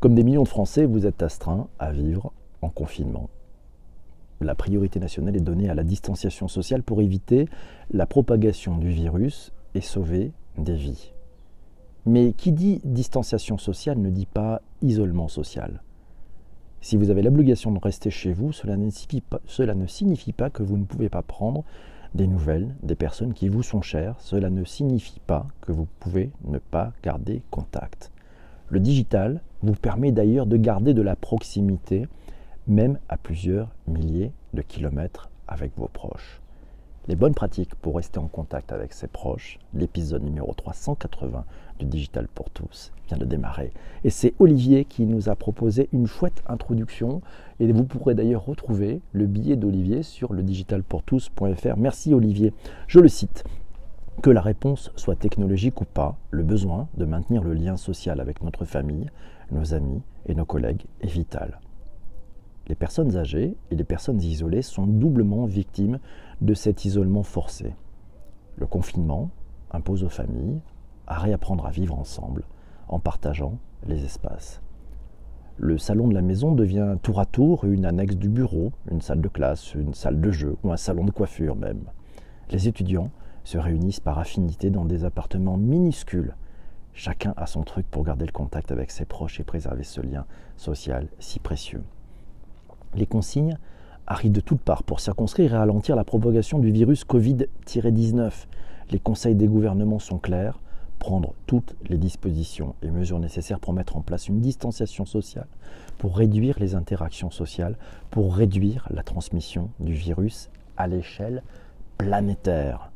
Comme 0.00 0.14
des 0.14 0.24
millions 0.24 0.44
de 0.44 0.48
Français, 0.48 0.86
vous 0.86 1.04
êtes 1.04 1.22
astreints 1.22 1.68
à 1.78 1.92
vivre 1.92 2.32
en 2.62 2.70
confinement. 2.70 3.28
La 4.40 4.54
priorité 4.54 4.98
nationale 4.98 5.36
est 5.36 5.40
donnée 5.40 5.68
à 5.68 5.74
la 5.74 5.84
distanciation 5.84 6.48
sociale 6.48 6.82
pour 6.82 7.02
éviter 7.02 7.50
la 7.90 8.06
propagation 8.06 8.78
du 8.78 8.88
virus 8.88 9.52
et 9.74 9.82
sauver 9.82 10.32
des 10.56 10.74
vies. 10.74 11.12
Mais 12.06 12.32
qui 12.32 12.50
dit 12.52 12.80
distanciation 12.82 13.58
sociale 13.58 13.98
ne 13.98 14.08
dit 14.08 14.24
pas 14.24 14.62
isolement 14.80 15.28
social. 15.28 15.82
Si 16.80 16.96
vous 16.96 17.10
avez 17.10 17.20
l'obligation 17.20 17.70
de 17.70 17.78
rester 17.78 18.08
chez 18.08 18.32
vous, 18.32 18.52
cela 18.52 18.78
ne, 18.78 18.88
signifie 19.86 20.32
pas, 20.32 20.48
que 20.48 20.62
vous 20.62 20.78
ne 20.78 20.84
pouvez 20.84 21.10
pas 21.10 21.20
prendre 21.20 21.62
des 22.14 22.26
nouvelles 22.26 22.74
des 22.82 22.94
personnes 22.96 23.34
qui 23.34 23.50
vous 23.50 23.62
sont 23.62 23.82
chères. 23.82 24.14
Cela 24.18 24.48
ne 24.48 24.64
signifie 24.64 25.20
pas 25.20 25.46
que 25.60 25.72
vous 25.72 25.86
pouvez 25.98 26.30
ne 26.44 26.56
pas 26.56 26.94
garder 27.02 27.42
contact. 27.50 28.10
Le 28.70 28.78
digital 28.78 29.42
vous 29.62 29.74
permet 29.74 30.12
d'ailleurs 30.12 30.46
de 30.46 30.56
garder 30.56 30.94
de 30.94 31.02
la 31.02 31.16
proximité, 31.16 32.06
même 32.68 32.98
à 33.08 33.16
plusieurs 33.16 33.68
milliers 33.88 34.30
de 34.54 34.62
kilomètres 34.62 35.28
avec 35.48 35.72
vos 35.76 35.88
proches. 35.88 36.40
Les 37.08 37.16
bonnes 37.16 37.34
pratiques 37.34 37.74
pour 37.74 37.96
rester 37.96 38.20
en 38.20 38.28
contact 38.28 38.70
avec 38.70 38.92
ses 38.92 39.08
proches, 39.08 39.58
l'épisode 39.74 40.22
numéro 40.22 40.54
380 40.54 41.44
du 41.80 41.86
Digital 41.86 42.28
pour 42.32 42.50
tous 42.50 42.92
vient 43.08 43.18
de 43.18 43.24
démarrer. 43.24 43.72
Et 44.04 44.10
c'est 44.10 44.34
Olivier 44.38 44.84
qui 44.84 45.04
nous 45.04 45.28
a 45.28 45.34
proposé 45.34 45.88
une 45.92 46.06
chouette 46.06 46.44
introduction. 46.46 47.22
Et 47.58 47.72
vous 47.72 47.84
pourrez 47.84 48.14
d'ailleurs 48.14 48.44
retrouver 48.44 49.00
le 49.12 49.26
billet 49.26 49.56
d'Olivier 49.56 50.04
sur 50.04 50.32
le 50.32 50.44
digitalpourtous.fr. 50.44 51.76
Merci 51.76 52.14
Olivier. 52.14 52.54
Je 52.86 53.00
le 53.00 53.08
cite. 53.08 53.42
Que 54.22 54.28
la 54.28 54.42
réponse 54.42 54.92
soit 54.96 55.16
technologique 55.16 55.80
ou 55.80 55.86
pas, 55.86 56.18
le 56.30 56.42
besoin 56.42 56.88
de 56.98 57.06
maintenir 57.06 57.42
le 57.42 57.54
lien 57.54 57.78
social 57.78 58.20
avec 58.20 58.42
notre 58.42 58.66
famille, 58.66 59.08
nos 59.50 59.72
amis 59.72 60.02
et 60.26 60.34
nos 60.34 60.44
collègues 60.44 60.84
est 61.00 61.06
vital. 61.06 61.58
Les 62.66 62.74
personnes 62.74 63.16
âgées 63.16 63.56
et 63.70 63.74
les 63.74 63.84
personnes 63.84 64.20
isolées 64.20 64.60
sont 64.60 64.86
doublement 64.86 65.46
victimes 65.46 66.00
de 66.42 66.52
cet 66.52 66.84
isolement 66.84 67.22
forcé. 67.22 67.74
Le 68.56 68.66
confinement 68.66 69.30
impose 69.70 70.04
aux 70.04 70.10
familles 70.10 70.60
à 71.06 71.18
réapprendre 71.18 71.64
à 71.64 71.70
vivre 71.70 71.98
ensemble 71.98 72.44
en 72.88 72.98
partageant 72.98 73.56
les 73.86 74.04
espaces. 74.04 74.60
Le 75.56 75.78
salon 75.78 76.08
de 76.08 76.14
la 76.14 76.22
maison 76.22 76.52
devient 76.52 76.98
tour 77.02 77.20
à 77.20 77.24
tour 77.24 77.64
une 77.64 77.86
annexe 77.86 78.16
du 78.16 78.28
bureau, 78.28 78.72
une 78.90 79.00
salle 79.00 79.22
de 79.22 79.28
classe, 79.28 79.74
une 79.74 79.94
salle 79.94 80.20
de 80.20 80.30
jeu 80.30 80.58
ou 80.62 80.72
un 80.72 80.76
salon 80.76 81.06
de 81.06 81.10
coiffure 81.10 81.56
même. 81.56 81.84
Les 82.50 82.68
étudiants 82.68 83.10
se 83.50 83.58
réunissent 83.58 83.98
par 83.98 84.20
affinité 84.20 84.70
dans 84.70 84.84
des 84.84 85.04
appartements 85.04 85.56
minuscules. 85.56 86.36
Chacun 86.94 87.34
a 87.36 87.46
son 87.46 87.64
truc 87.64 87.84
pour 87.90 88.04
garder 88.04 88.24
le 88.24 88.30
contact 88.30 88.70
avec 88.70 88.92
ses 88.92 89.04
proches 89.04 89.40
et 89.40 89.44
préserver 89.44 89.82
ce 89.82 90.00
lien 90.00 90.24
social 90.56 91.08
si 91.18 91.40
précieux. 91.40 91.82
Les 92.94 93.06
consignes 93.06 93.58
arrivent 94.06 94.30
de 94.30 94.40
toutes 94.40 94.60
parts 94.60 94.84
pour 94.84 95.00
circonscrire 95.00 95.52
et 95.52 95.56
ralentir 95.56 95.96
la 95.96 96.04
propagation 96.04 96.60
du 96.60 96.70
virus 96.70 97.04
Covid-19. 97.04 98.30
Les 98.92 99.00
conseils 99.00 99.34
des 99.34 99.48
gouvernements 99.48 99.98
sont 99.98 100.18
clairs, 100.18 100.60
prendre 101.00 101.34
toutes 101.48 101.74
les 101.88 101.98
dispositions 101.98 102.76
et 102.82 102.90
mesures 102.92 103.18
nécessaires 103.18 103.58
pour 103.58 103.72
mettre 103.72 103.96
en 103.96 104.02
place 104.02 104.28
une 104.28 104.40
distanciation 104.40 105.06
sociale, 105.06 105.48
pour 105.98 106.16
réduire 106.16 106.60
les 106.60 106.76
interactions 106.76 107.32
sociales, 107.32 107.76
pour 108.12 108.36
réduire 108.36 108.86
la 108.90 109.02
transmission 109.02 109.70
du 109.80 109.94
virus 109.94 110.50
à 110.76 110.86
l'échelle 110.86 111.42
planétaire. 111.98 112.92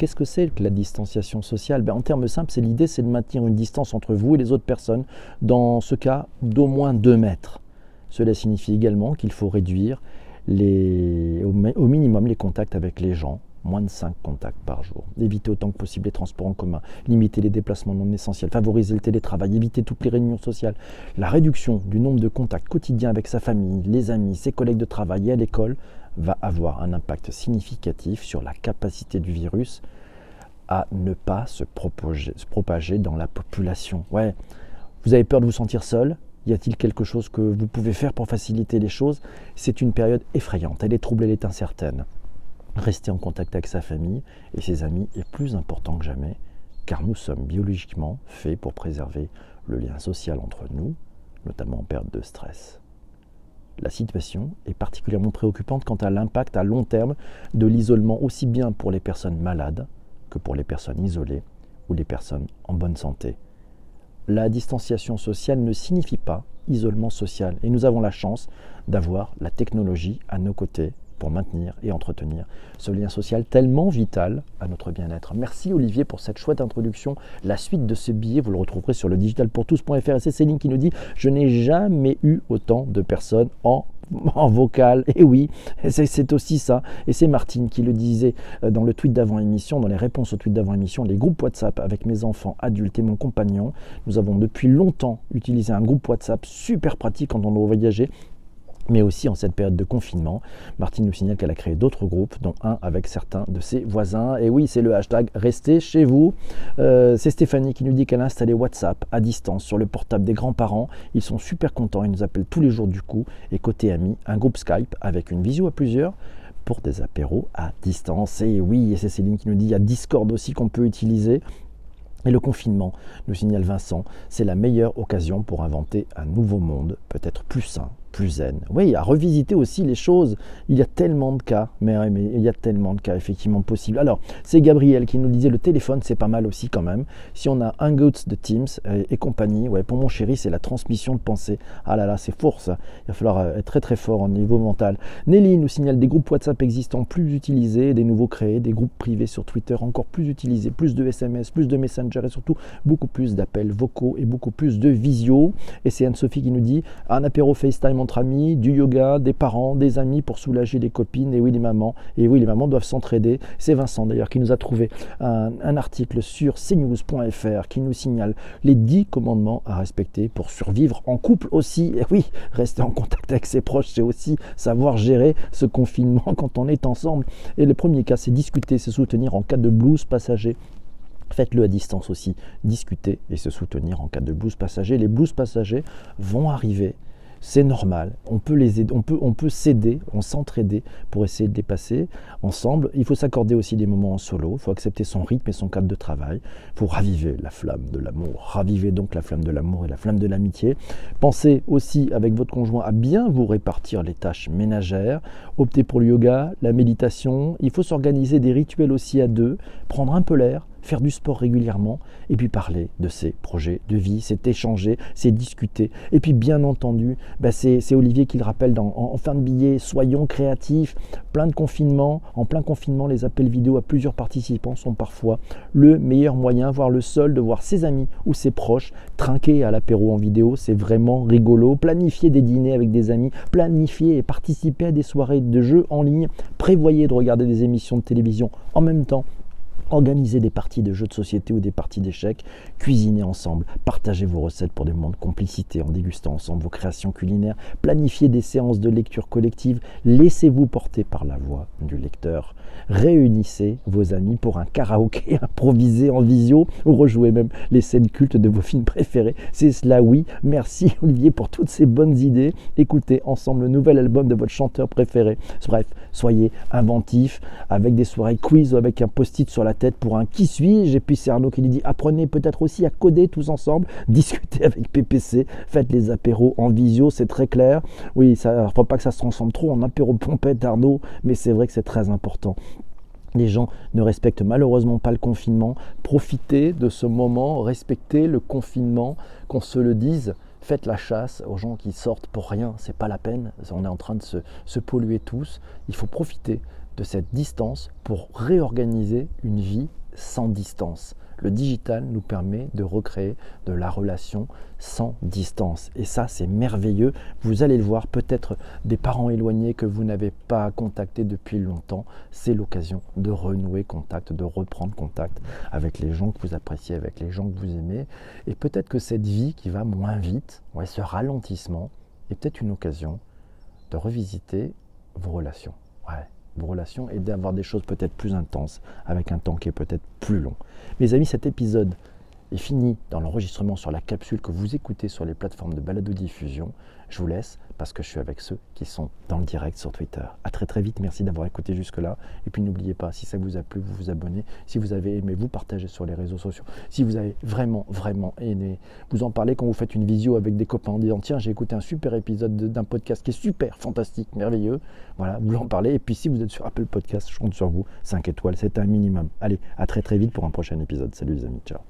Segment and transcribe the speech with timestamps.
[0.00, 1.82] Qu'est-ce que c'est que la distanciation sociale?
[1.82, 4.50] Ben, En termes simples, c'est l'idée, c'est de maintenir une distance entre vous et les
[4.50, 5.04] autres personnes,
[5.42, 7.60] dans ce cas d'au moins 2 mètres.
[8.08, 10.00] Cela signifie également qu'il faut réduire
[10.48, 15.04] au, minimum les contacts avec les gens, moins de 5 contacts par jour.
[15.20, 19.00] Éviter autant que possible les transports en commun, limiter les déplacements non essentiels, favoriser le
[19.00, 20.76] télétravail, éviter toutes les réunions sociales.
[21.18, 24.86] La réduction du nombre de contacts quotidiens avec sa famille, les amis, ses collègues de
[24.86, 25.76] travail et à l'école
[26.16, 29.82] va avoir un impact significatif sur la capacité du virus
[30.68, 34.04] à ne pas se propager, dans la population.
[34.10, 34.34] Ouais,
[35.04, 36.16] vous avez peur de vous sentir seul?
[36.46, 39.20] Y a-t-il quelque chose que vous pouvez faire pour faciliter les choses?
[39.56, 42.04] C'est une période effrayante, elle est troublée, elle est incertaine.
[42.76, 44.22] Rester en contact avec sa famille
[44.54, 46.36] et ses amis est plus important que jamais,
[46.86, 49.28] car nous sommes biologiquement faits pour préserver
[49.66, 50.94] le lien social entre nous,
[51.46, 52.80] notamment en période de stress.
[53.80, 57.14] La situation est particulièrement préoccupante quant à l'impact à long terme
[57.54, 59.86] de l'isolement aussi bien pour les personnes malades
[60.28, 61.42] que pour les personnes isolées
[61.88, 63.36] ou les personnes en bonne santé
[64.30, 67.56] la distanciation sociale ne signifie pas isolement social.
[67.62, 68.48] Et nous avons la chance
[68.86, 72.46] d'avoir la technologie à nos côtés pour maintenir et entretenir
[72.78, 75.34] ce lien social tellement vital à notre bien-être.
[75.34, 77.14] Merci Olivier pour cette chouette introduction.
[77.44, 80.10] La suite de ce billet, vous le retrouverez sur le digitalpourtous.fr.
[80.10, 83.84] Et c'est Céline qui nous dit Je n'ai jamais eu autant de personnes en
[84.34, 85.04] en vocal.
[85.14, 85.50] Et oui,
[85.88, 86.82] c'est aussi ça.
[87.06, 90.36] Et c'est Martine qui le disait euh, dans le tweet d'avant-émission, dans les réponses au
[90.36, 93.72] tweet d'avant-émission, les groupes WhatsApp avec mes enfants adultes et mon compagnon.
[94.08, 98.10] Nous avons depuis longtemps utilisé un groupe WhatsApp super pratique quand on doit voyager
[98.90, 100.42] mais aussi en cette période de confinement.
[100.78, 104.36] Martine nous signale qu'elle a créé d'autres groupes, dont un avec certains de ses voisins.
[104.36, 106.34] Et oui, c'est le hashtag Restez chez vous.
[106.78, 110.24] Euh, c'est Stéphanie qui nous dit qu'elle a installé WhatsApp à distance sur le portable
[110.24, 110.88] des grands-parents.
[111.14, 113.24] Ils sont super contents, ils nous appellent tous les jours du coup.
[113.52, 116.12] Et côté amis, un groupe Skype avec une visio à plusieurs
[116.64, 118.40] pour des apéros à distance.
[118.42, 120.84] Et oui, et c'est Céline qui nous dit qu'il y a Discord aussi qu'on peut
[120.84, 121.40] utiliser.
[122.26, 122.92] Et le confinement,
[123.28, 127.88] nous signale Vincent, c'est la meilleure occasion pour inventer un nouveau monde, peut-être plus sain,
[128.10, 128.60] plus zen.
[128.70, 130.36] Oui, à revisiter aussi les choses.
[130.68, 133.98] Il y a tellement de cas, mais, il y a tellement de cas effectivement possibles.
[133.98, 137.04] Alors, c'est Gabriel qui nous disait le téléphone, c'est pas mal aussi quand même.
[137.34, 138.66] Si on a un Hangouts de Teams
[139.10, 141.58] et, compagnie, ouais, pour mon chéri, c'est la transmission de pensée.
[141.84, 142.78] Ah là là, c'est fort ça.
[143.04, 144.96] Il va falloir euh, être très très fort au niveau mental.
[145.26, 149.26] Nelly nous signale des groupes WhatsApp existants plus utilisés, des nouveaux créés, des groupes privés
[149.26, 153.34] sur Twitter encore plus utilisés, plus de SMS, plus de Messenger et surtout beaucoup plus
[153.34, 155.52] d'appels vocaux et beaucoup plus de visio.
[155.84, 159.74] Et c'est Anne-Sophie qui nous dit un apéro FaceTime entre amis, du yoga, des parents,
[159.74, 161.34] des amis pour soulager les copines.
[161.34, 161.94] Et oui, les mamans.
[162.16, 163.40] Et oui, les mamans doivent s'entraider.
[163.58, 168.74] C'est Vincent d'ailleurs qui nous a trouvé un, article sur cnews.fr qui nous signale les
[168.74, 171.92] 10 commandements à respecter pour survivre en couple aussi.
[171.96, 176.58] Et oui, rester en contact avec ses proches, c'est aussi savoir gérer ce confinement quand
[176.58, 177.24] on est ensemble.
[177.56, 180.56] Et le premier cas, c'est discuter, se soutenir en cas de blues passager
[181.32, 184.98] Faites-le à distance aussi, discuter et se soutenir en cas de blues passagers.
[184.98, 185.84] Les blues passagers
[186.18, 186.94] vont arriver
[187.40, 188.12] c'est normal.
[188.26, 192.08] On peut les aider, on peut, s'aider, on s'entraider pour essayer de les passer
[192.42, 192.90] ensemble.
[192.94, 194.52] Il faut s'accorder aussi des moments en solo.
[194.54, 196.40] Il faut accepter son rythme et son cadre de travail
[196.74, 198.42] pour raviver la flamme de l'amour.
[198.52, 200.76] Raviver donc la flamme de l'amour et la flamme de l'amitié.
[201.18, 205.20] Pensez aussi avec votre conjoint à bien vous répartir les tâches ménagères.
[205.56, 207.56] Optez pour le yoga, la méditation.
[207.60, 209.56] Il faut s'organiser des rituels aussi à deux,
[209.88, 211.98] prendre un peu l'air, faire du sport régulièrement
[212.28, 215.90] et puis parler de ses projets de vie, c'est échanger, c'est discuter.
[216.12, 219.78] Et puis bien entendu, bah, c'est Olivier qui le rappelle dans, en, fin de billet,
[219.78, 220.94] soyons créatifs,
[221.32, 225.38] plein de confinement, en plein confinement, les appels vidéo à plusieurs participants sont parfois
[225.72, 229.70] le meilleur moyen, voire le seul, de voir ses amis ou ses proches trinquer à
[229.70, 231.76] l'apéro en vidéo, c'est vraiment rigolo.
[231.76, 236.02] Planifier des dîners avec des amis, planifier et participer à des soirées de jeux en
[236.02, 236.28] ligne,
[236.58, 239.24] prévoyez de regarder des émissions de télévision en même temps
[239.90, 242.44] Organisez des parties de jeux de société ou des parties d'échecs,
[242.78, 247.10] cuisinez ensemble, partagez vos recettes pour des moments de complicité en dégustant ensemble vos créations
[247.10, 252.54] culinaires, planifiez des séances de lecture collective, laissez-vous porter par la voix du lecteur,
[252.88, 258.36] réunissez vos amis pour un karaoké improvisé en visio ou rejouez même les scènes cultes
[258.36, 259.34] de vos films préférés.
[259.52, 260.24] C'est cela, oui.
[260.42, 262.52] Merci Olivier pour toutes ces bonnes idées.
[262.76, 265.38] Écoutez ensemble le nouvel album de votre chanteur préféré.
[265.68, 270.26] Bref, soyez inventifs avec des soirées quiz ou avec un post-it sur la pour un
[270.26, 270.96] qui suis-je?
[270.96, 274.64] Et puis c'est Arnaud qui lui dit apprenez peut-être aussi à coder tous ensemble, discutez
[274.64, 277.80] avec PPC, faites les apéros en visio, c'est très clair.
[278.14, 281.34] Oui, ça ne faut pas que ça se transforme trop en apéro pompette Arnaud, mais
[281.34, 282.56] c'est vrai que c'est très important.
[283.34, 285.76] Les gens ne respectent malheureusement pas le confinement.
[286.02, 289.16] Profitez de ce moment, respectez le confinement,
[289.46, 290.34] qu'on se le dise.
[290.60, 293.52] Faites la chasse aux gens qui sortent pour rien, c'est pas la peine.
[293.70, 295.60] On est en train de se polluer tous.
[295.88, 296.60] Il faut profiter
[297.04, 301.16] cette distance pour réorganiser une vie sans distance.
[301.40, 304.46] Le digital nous permet de recréer de la relation
[304.78, 305.90] sans distance.
[305.96, 307.14] Et ça, c'est merveilleux.
[307.40, 312.04] Vous allez le voir, peut-être des parents éloignés que vous n'avez pas contactés depuis longtemps.
[312.30, 315.40] C'est l'occasion de renouer contact, de reprendre contact
[315.72, 318.06] avec les gens que vous appréciez, avec les gens que vous aimez.
[318.46, 321.88] Et peut-être que cette vie qui va moins vite, ouais, ce ralentissement,
[322.30, 323.18] est peut-être une occasion
[323.90, 324.74] de revisiter
[325.14, 325.74] vos relations.
[326.06, 326.26] Ouais
[326.66, 330.40] relations et d'avoir des choses peut-être plus intenses avec un temps qui est peut-être plus
[330.40, 330.54] long.
[330.98, 331.94] Mes amis, cet épisode
[332.52, 336.72] est fini dans l'enregistrement sur la capsule que vous écoutez sur les plateformes de balado-diffusion.
[337.08, 339.90] Je vous laisse parce que je suis avec ceux qui sont dans le direct sur
[339.90, 340.22] Twitter.
[340.44, 342.16] A très très vite, merci d'avoir écouté jusque-là.
[342.46, 344.44] Et puis n'oubliez pas, si ça vous a plu, vous vous abonnez.
[344.66, 346.64] Si vous avez aimé, vous partagez sur les réseaux sociaux.
[346.88, 348.78] Si vous avez vraiment, vraiment aimé,
[349.10, 351.50] vous en parlez quand vous faites une visio avec des copains en disant Tiens, j'ai
[351.50, 354.80] écouté un super épisode d'un podcast qui est super, fantastique, merveilleux.
[355.18, 355.94] Voilà, vous en parlez.
[355.94, 357.86] Et puis si vous êtes sur Apple Podcast, je compte sur vous.
[358.04, 359.28] 5 étoiles, c'est un minimum.
[359.40, 361.14] Allez, à très très vite pour un prochain épisode.
[361.14, 361.89] Salut les amis, ciao.